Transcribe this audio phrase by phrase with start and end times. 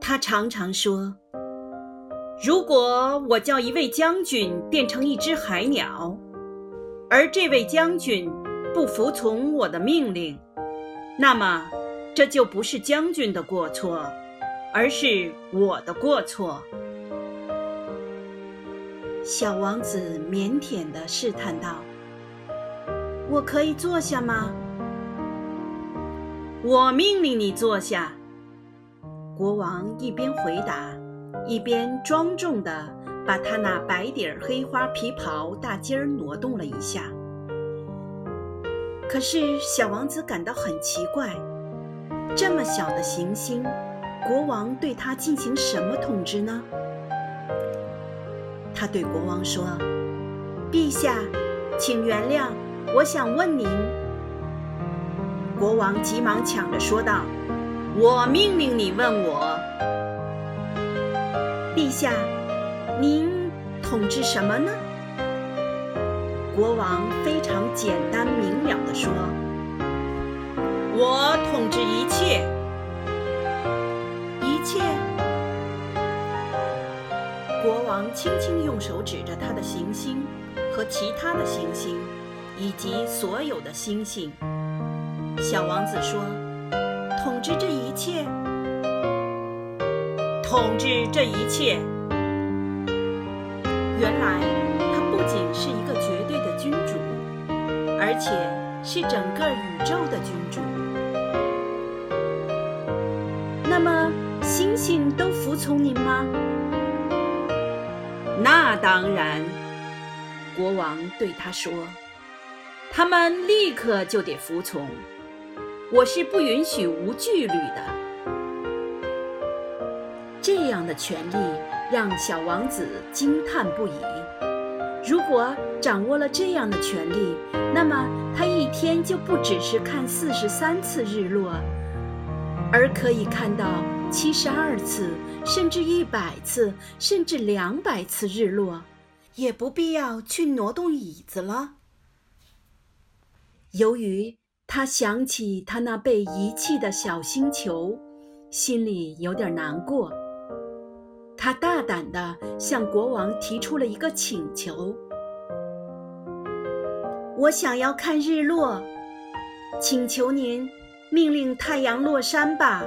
[0.00, 1.14] 他常常说
[2.42, 6.16] ：“如果我叫一位将军变成一只海鸟，
[7.10, 8.30] 而这位将军
[8.72, 10.38] 不服从我的命令，
[11.18, 11.68] 那么
[12.14, 14.10] 这就不是将军的过错，
[14.72, 16.62] 而是我的过错。”
[19.24, 21.82] 小王子腼腆地试探道
[23.28, 24.50] ：“我可以坐下吗？”
[26.64, 28.12] 我命令你坐下。
[29.36, 30.90] 国王一边回答，
[31.46, 32.84] 一边庄重地
[33.24, 37.02] 把他那白底儿黑花皮袍大襟儿挪动了一下。
[39.08, 41.30] 可是小王子感到很奇怪：
[42.34, 43.62] 这么小的行星，
[44.26, 46.60] 国王对他进行什么统治呢？
[48.74, 49.64] 他对国王说
[50.72, 51.14] ：“陛下，
[51.78, 52.48] 请原谅，
[52.96, 53.66] 我想问您。”
[55.58, 57.22] 国王急忙抢着说道
[57.98, 59.58] ：“我命令你问我，
[61.74, 62.12] 陛下，
[63.00, 63.50] 您
[63.82, 64.70] 统治什么呢？”
[66.54, 69.10] 国王非常简单明了地说
[70.94, 72.46] ：“我统治一切，
[74.40, 74.78] 一切。”
[77.64, 80.22] 国王轻轻用手指着他的行星
[80.72, 81.96] 和其他的行星，
[82.56, 84.32] 以及所有的星星。
[85.40, 86.20] 小王子说
[87.22, 88.24] ：“统治这一切，
[90.42, 91.78] 统治这一切。
[93.98, 94.40] 原来
[94.92, 96.98] 他不仅是一个绝对的君主，
[97.98, 98.30] 而且
[98.84, 100.60] 是整个宇宙的君主。
[103.70, 106.26] 那么，星星都服从您吗
[108.42, 109.42] ？”“那当然。”
[110.56, 111.72] 国王对他说
[112.90, 114.86] ，“他们立刻就得服从。”
[115.90, 117.82] 我是不允许无纪律的。
[120.42, 121.58] 这样的权利
[121.90, 123.92] 让小王子惊叹不已。
[125.08, 127.34] 如果掌握了这样的权利，
[127.74, 131.54] 那么他一天就不只是看四十三次日落，
[132.70, 135.08] 而可以看到七十二次，
[135.46, 138.82] 甚至一百次，甚至两百次日落，
[139.36, 141.76] 也不必要去挪动椅子了。
[143.70, 144.36] 由于。
[144.70, 147.98] 他想起他那被遗弃的小星球，
[148.50, 150.12] 心里有点难过。
[151.38, 154.94] 他大胆地向国王提出了一个请求
[157.38, 158.78] ：“我想要看日落，
[159.80, 160.68] 请求您
[161.10, 162.84] 命令太阳落山吧。”